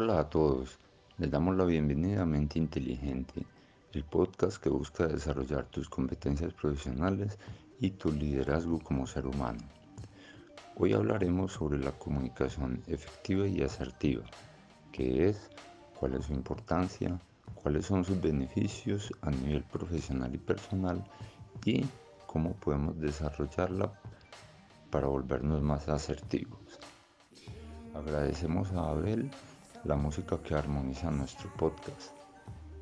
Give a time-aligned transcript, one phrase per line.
[0.00, 0.78] Hola a todos,
[1.16, 3.44] les damos la bienvenida a Mente Inteligente,
[3.92, 7.36] el podcast que busca desarrollar tus competencias profesionales
[7.80, 9.58] y tu liderazgo como ser humano.
[10.76, 14.22] Hoy hablaremos sobre la comunicación efectiva y asertiva,
[14.92, 15.50] qué es,
[15.98, 17.20] cuál es su importancia,
[17.56, 21.02] cuáles son sus beneficios a nivel profesional y personal
[21.64, 21.84] y
[22.24, 23.92] cómo podemos desarrollarla
[24.92, 26.60] para volvernos más asertivos.
[27.96, 29.28] Agradecemos a Abel
[29.84, 32.10] la música que armoniza nuestro podcast.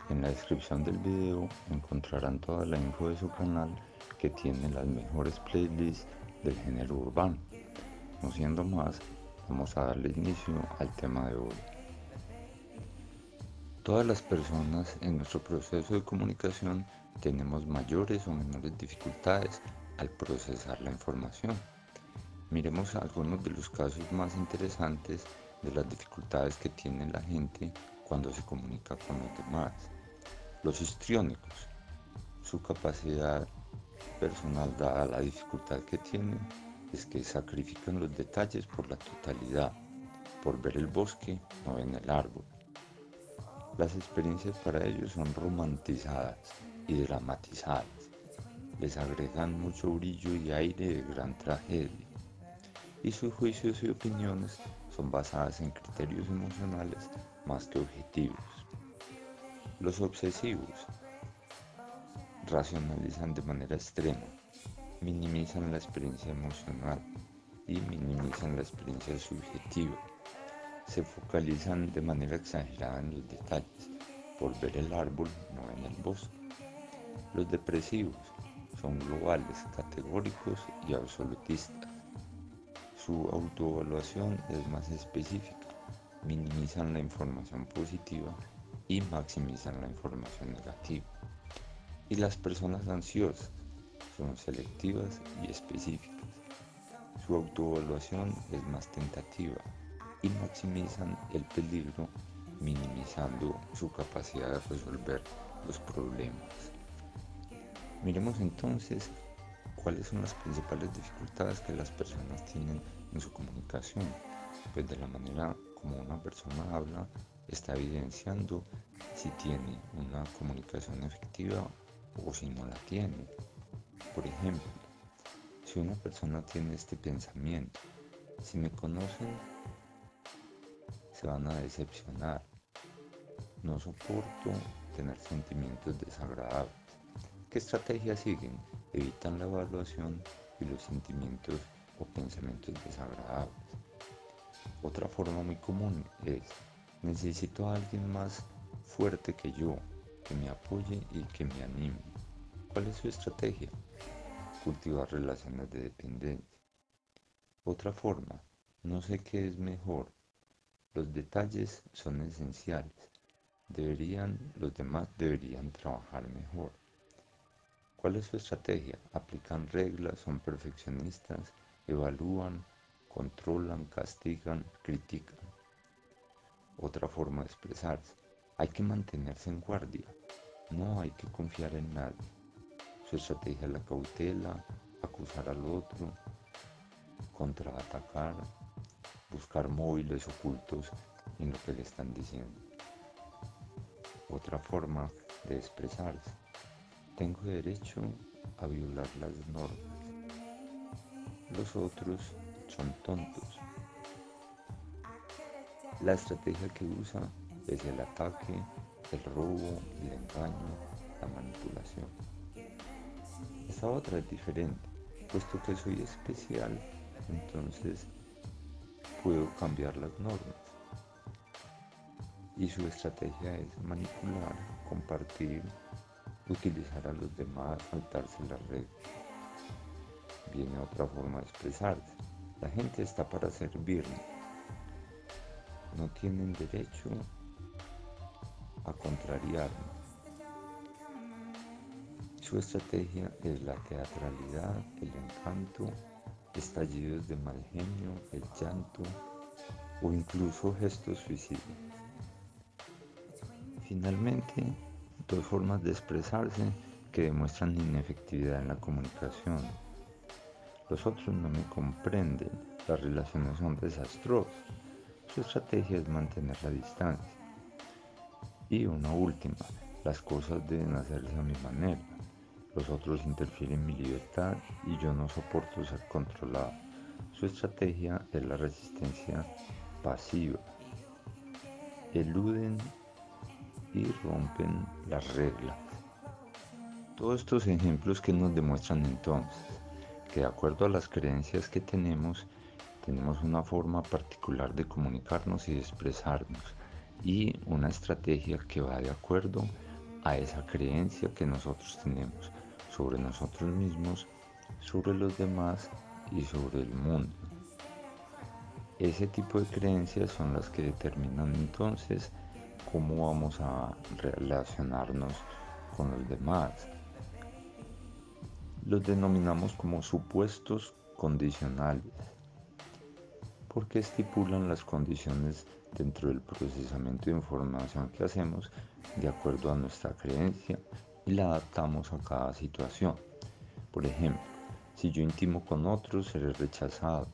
[0.08, 3.70] En la descripción del video encontrarán toda la info de su canal
[4.18, 6.06] que tiene las mejores playlists
[6.42, 7.36] del género urbano.
[8.22, 8.98] No siendo más,
[9.48, 11.54] vamos a darle inicio al tema de hoy.
[13.82, 16.86] Todas las personas en nuestro proceso de comunicación
[17.20, 19.60] tenemos mayores o menores dificultades
[19.98, 21.54] al procesar la información.
[22.50, 25.24] Miremos algunos de los casos más interesantes
[25.66, 27.72] de las dificultades que tiene la gente
[28.04, 29.72] cuando se comunica con los demás.
[30.62, 31.68] Los histriónicos,
[32.42, 33.46] su capacidad
[34.20, 36.38] personal dada la dificultad que tienen
[36.92, 39.72] es que sacrifican los detalles por la totalidad.
[40.42, 42.44] Por ver el bosque no ven el árbol.
[43.76, 46.38] Las experiencias para ellos son romantizadas
[46.86, 47.84] y dramatizadas.
[48.78, 52.06] Les agregan mucho brillo y aire de gran tragedia.
[53.02, 54.58] Y sus juicios y opiniones
[54.96, 57.10] son basadas en criterios emocionales
[57.44, 58.40] más que objetivos.
[59.78, 60.86] Los obsesivos
[62.46, 64.26] racionalizan de manera extrema,
[65.02, 67.00] minimizan la experiencia emocional
[67.66, 69.96] y minimizan la experiencia subjetiva.
[70.86, 73.90] Se focalizan de manera exagerada en los detalles.
[74.38, 76.48] Por ver el árbol, no en el bosque.
[77.34, 78.16] Los depresivos
[78.80, 81.95] son globales, categóricos y absolutistas.
[83.06, 85.68] Su autoevaluación es más específica.
[86.24, 88.34] Minimizan la información positiva
[88.88, 91.06] y maximizan la información negativa.
[92.08, 93.52] Y las personas ansiosas
[94.16, 96.16] son selectivas y específicas.
[97.24, 99.62] Su autoevaluación es más tentativa
[100.22, 102.08] y maximizan el peligro
[102.58, 105.22] minimizando su capacidad de resolver
[105.64, 106.72] los problemas.
[108.02, 109.12] Miremos entonces
[109.76, 112.82] cuáles son las principales dificultades que las personas tienen
[113.16, 114.04] en su comunicación.
[114.74, 117.08] Pues de la manera como una persona habla,
[117.48, 118.64] está evidenciando
[119.14, 121.66] si tiene una comunicación efectiva
[122.24, 123.26] o si no la tiene.
[124.14, 124.70] Por ejemplo,
[125.64, 127.80] si una persona tiene este pensamiento,
[128.42, 129.28] si me conocen,
[131.12, 132.42] se van a decepcionar.
[133.62, 134.50] No soporto
[134.94, 136.74] tener sentimientos desagradables.
[137.50, 138.56] ¿Qué estrategias siguen?
[138.92, 140.22] Evitan la evaluación
[140.60, 141.60] y los sentimientos
[141.98, 143.54] o pensamientos desagradables.
[144.82, 146.42] Otra forma muy común es,
[147.02, 148.44] necesito a alguien más
[148.84, 149.76] fuerte que yo,
[150.24, 152.00] que me apoye y que me anime.
[152.68, 153.70] ¿Cuál es su estrategia?
[154.64, 156.58] Cultivar relaciones de dependencia.
[157.64, 158.40] Otra forma,
[158.82, 160.12] no sé qué es mejor.
[160.94, 163.10] Los detalles son esenciales.
[163.68, 166.72] Deberían, los demás deberían trabajar mejor.
[167.96, 168.98] ¿Cuál es su estrategia?
[169.12, 171.52] Aplican reglas, son perfeccionistas,
[171.86, 172.64] evalúan,
[173.08, 175.36] controlan, castigan, critican.
[176.78, 178.14] Otra forma de expresarse.
[178.58, 180.06] Hay que mantenerse en guardia.
[180.70, 182.26] No hay que confiar en nadie.
[183.08, 184.64] Su estrategia es la cautela,
[185.02, 186.12] acusar al otro,
[187.32, 188.34] contraatacar,
[189.30, 190.90] buscar móviles ocultos
[191.38, 192.60] en lo que le están diciendo.
[194.28, 195.08] Otra forma
[195.44, 196.30] de expresarse.
[197.16, 198.02] Tengo derecho
[198.58, 199.95] a violar las normas.
[201.56, 202.20] Los otros
[202.68, 203.58] son tontos.
[206.02, 207.22] La estrategia que usa
[207.66, 208.62] es el ataque,
[209.10, 210.76] el robo, el engaño,
[211.20, 212.06] la manipulación.
[213.70, 214.88] Esta otra es diferente,
[215.32, 216.78] puesto que soy especial,
[217.30, 218.06] entonces
[219.22, 220.56] puedo cambiar las normas.
[222.58, 224.56] Y su estrategia es manipular,
[224.88, 225.62] compartir,
[226.50, 229.25] utilizar a los demás, saltarse las reglas
[230.56, 232.14] viene otra forma de expresarse.
[232.60, 234.20] La gente está para servirme.
[235.96, 237.10] No tienen derecho
[238.84, 239.96] a contrariarme.
[242.40, 245.92] Su estrategia es la teatralidad, el encanto,
[246.54, 249.02] estallidos de mal genio, el llanto
[250.00, 251.62] o incluso gestos suicidas.
[253.82, 254.74] Finalmente,
[255.28, 256.62] dos formas de expresarse
[257.12, 259.58] que demuestran inefectividad en la comunicación
[260.88, 262.50] los otros no me comprenden.
[262.86, 264.52] Las relaciones son desastrosas.
[265.34, 267.32] su estrategia es mantener la distancia.
[268.68, 269.56] Y una última,
[270.04, 272.00] las cosas deben hacerse a mi manera.
[272.74, 274.56] Los otros interfieren en mi libertad
[274.86, 276.72] y yo no soporto ser controlado.
[277.32, 279.44] Su estrategia es la resistencia
[280.02, 280.60] pasiva.
[282.12, 282.78] Eluden
[283.92, 285.76] y rompen las reglas.
[287.16, 289.75] Todos estos ejemplos que nos demuestran entonces
[290.36, 292.46] de acuerdo a las creencias que tenemos,
[293.06, 296.74] tenemos una forma particular de comunicarnos y de expresarnos
[297.24, 299.64] y una estrategia que va de acuerdo
[300.24, 302.52] a esa creencia que nosotros tenemos
[302.90, 304.26] sobre nosotros mismos,
[304.80, 305.88] sobre los demás
[306.30, 307.34] y sobre el mundo.
[308.98, 312.30] Ese tipo de creencias son las que determinan entonces
[312.92, 315.32] cómo vamos a relacionarnos
[315.96, 316.88] con los demás.
[318.86, 322.04] Los denominamos como supuestos condicionales
[323.66, 325.66] porque estipulan las condiciones
[325.98, 328.70] dentro del procesamiento de información que hacemos
[329.16, 330.78] de acuerdo a nuestra creencia
[331.26, 333.16] y la adaptamos a cada situación.
[333.90, 334.40] Por ejemplo,
[334.94, 337.26] si yo intimo con otros, seré rechazado.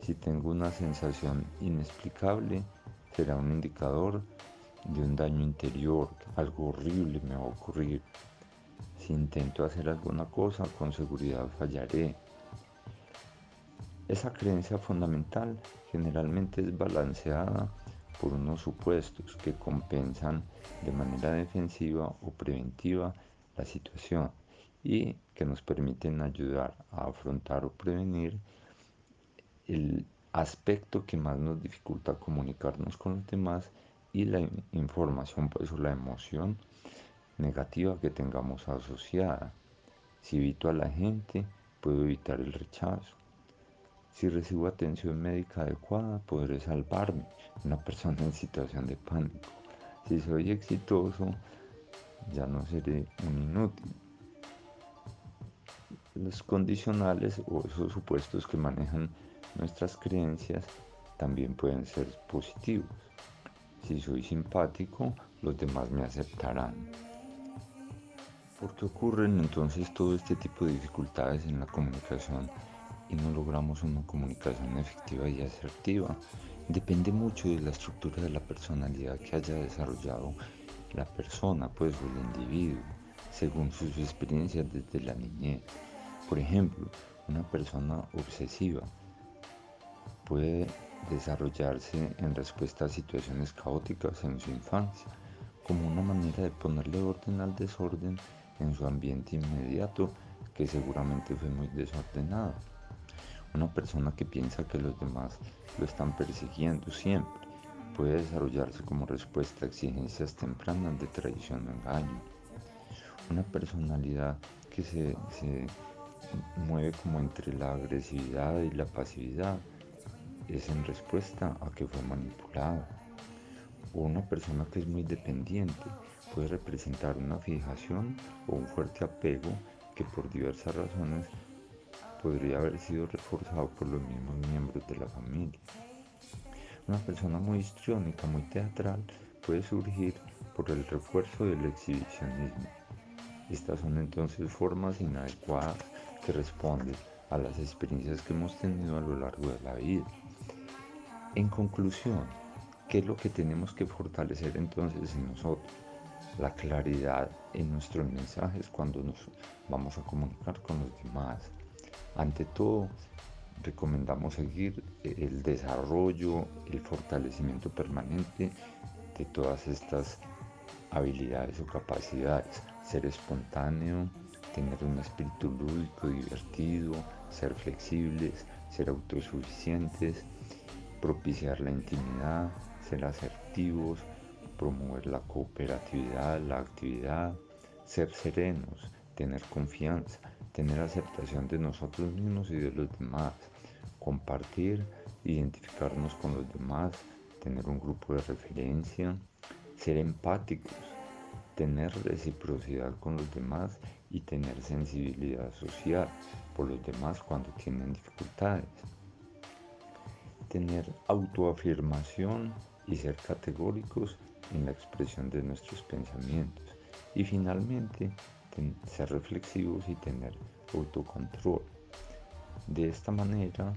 [0.00, 2.62] Si tengo una sensación inexplicable,
[3.16, 4.22] será un indicador
[4.84, 8.00] de un daño interior, algo horrible me va a ocurrir.
[8.98, 12.14] Si intento hacer alguna cosa, con seguridad fallaré.
[14.08, 15.58] Esa creencia fundamental
[15.90, 17.68] generalmente es balanceada
[18.20, 20.42] por unos supuestos que compensan
[20.82, 23.12] de manera defensiva o preventiva
[23.56, 24.30] la situación
[24.82, 28.38] y que nos permiten ayudar a afrontar o prevenir
[29.66, 33.70] el aspecto que más nos dificulta comunicarnos con los demás
[34.12, 34.40] y la
[34.72, 36.56] información, por eso la emoción
[37.38, 39.52] negativa que tengamos asociada.
[40.20, 41.44] Si evito a la gente,
[41.80, 43.14] puedo evitar el rechazo.
[44.12, 47.24] Si recibo atención médica adecuada, podré salvarme.
[47.64, 49.48] Una persona en situación de pánico.
[50.08, 51.34] Si soy exitoso,
[52.32, 53.94] ya no seré un inútil.
[56.14, 59.10] Los condicionales o esos supuestos que manejan
[59.56, 60.64] nuestras creencias
[61.18, 62.88] también pueden ser positivos.
[63.82, 66.74] Si soy simpático, los demás me aceptarán.
[68.60, 72.48] ¿Por qué ocurren entonces todo este tipo de dificultades en la comunicación
[73.10, 76.16] y no logramos una comunicación efectiva y asertiva,
[76.66, 80.32] depende mucho de la estructura de la personalidad que haya desarrollado
[80.94, 82.82] la persona, pues, o el individuo,
[83.30, 85.60] según sus experiencias desde la niñez.
[86.26, 86.90] Por ejemplo,
[87.28, 88.80] una persona obsesiva
[90.24, 90.66] puede
[91.10, 95.08] desarrollarse en respuesta a situaciones caóticas en su infancia,
[95.62, 98.18] como una manera de ponerle orden al desorden
[98.60, 100.10] en su ambiente inmediato,
[100.54, 102.54] que seguramente fue muy desordenado.
[103.54, 105.38] Una persona que piensa que los demás
[105.78, 107.46] lo están persiguiendo siempre
[107.96, 112.20] puede desarrollarse como respuesta a exigencias tempranas de traición o engaño.
[113.30, 114.36] Una personalidad
[114.70, 115.16] que se,
[116.68, 119.56] mueve como entre la agresividad y la pasividad
[120.48, 122.86] es en respuesta a que fue manipulada.
[123.96, 125.86] O una persona que es muy dependiente
[126.34, 128.14] puede representar una fijación
[128.46, 129.50] o un fuerte apego
[129.94, 131.26] que por diversas razones
[132.22, 135.58] podría haber sido reforzado por los mismos miembros de la familia.
[136.86, 139.02] Una persona muy histriónica, muy teatral,
[139.46, 140.12] puede surgir
[140.54, 142.68] por el refuerzo del exhibicionismo.
[143.48, 145.78] Estas son entonces formas inadecuadas
[146.24, 146.96] que responden
[147.30, 150.04] a las experiencias que hemos tenido a lo largo de la vida.
[151.34, 152.24] En conclusión,
[152.88, 155.72] ¿qué es lo que tenemos que fortalecer entonces en nosotros?
[156.38, 159.28] La claridad en nuestros mensajes cuando nos
[159.68, 161.50] vamos a comunicar con los demás,
[162.16, 162.88] ante todo,
[163.62, 168.50] recomendamos seguir el desarrollo, el fortalecimiento permanente
[169.18, 170.18] de todas estas
[170.90, 172.62] habilidades o capacidades.
[172.82, 174.08] Ser espontáneo,
[174.54, 176.92] tener un espíritu lúdico, divertido,
[177.30, 180.24] ser flexibles, ser autosuficientes,
[181.00, 182.50] propiciar la intimidad,
[182.88, 183.98] ser asertivos,
[184.56, 187.34] promover la cooperatividad, la actividad,
[187.84, 190.18] ser serenos, tener confianza,
[190.52, 193.34] tener aceptación de nosotros mismos y de los demás,
[193.98, 194.86] compartir,
[195.24, 196.92] identificarnos con los demás,
[197.42, 199.16] tener un grupo de referencia,
[199.76, 200.72] ser empáticos,
[201.54, 203.78] tener reciprocidad con los demás
[204.10, 206.08] y tener sensibilidad social
[206.54, 208.68] por los demás cuando tienen dificultades.
[210.48, 212.52] Tener autoafirmación
[212.86, 214.18] y ser categóricos
[214.52, 216.76] en la expresión de nuestros pensamientos.
[217.14, 218.12] Y finalmente,
[218.86, 220.36] ser reflexivos y tener
[220.74, 221.62] autocontrol.
[222.66, 223.72] De esta manera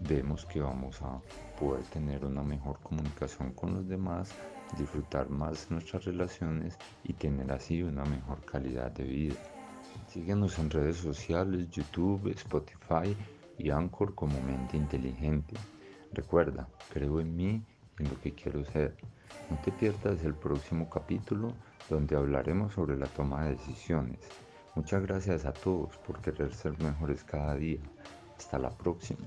[0.00, 1.20] vemos que vamos a
[1.58, 4.30] poder tener una mejor comunicación con los demás,
[4.76, 9.36] disfrutar más nuestras relaciones y tener así una mejor calidad de vida.
[10.08, 13.16] Síguenos en redes sociales, YouTube, Spotify
[13.56, 15.54] y Anchor como Mente Inteligente.
[16.12, 17.62] Recuerda, creo en mí
[17.98, 18.96] en lo que quiero ser.
[19.50, 21.52] No te pierdas el próximo capítulo
[21.88, 24.18] donde hablaremos sobre la toma de decisiones.
[24.74, 27.80] Muchas gracias a todos por querer ser mejores cada día.
[28.36, 29.26] Hasta la próxima.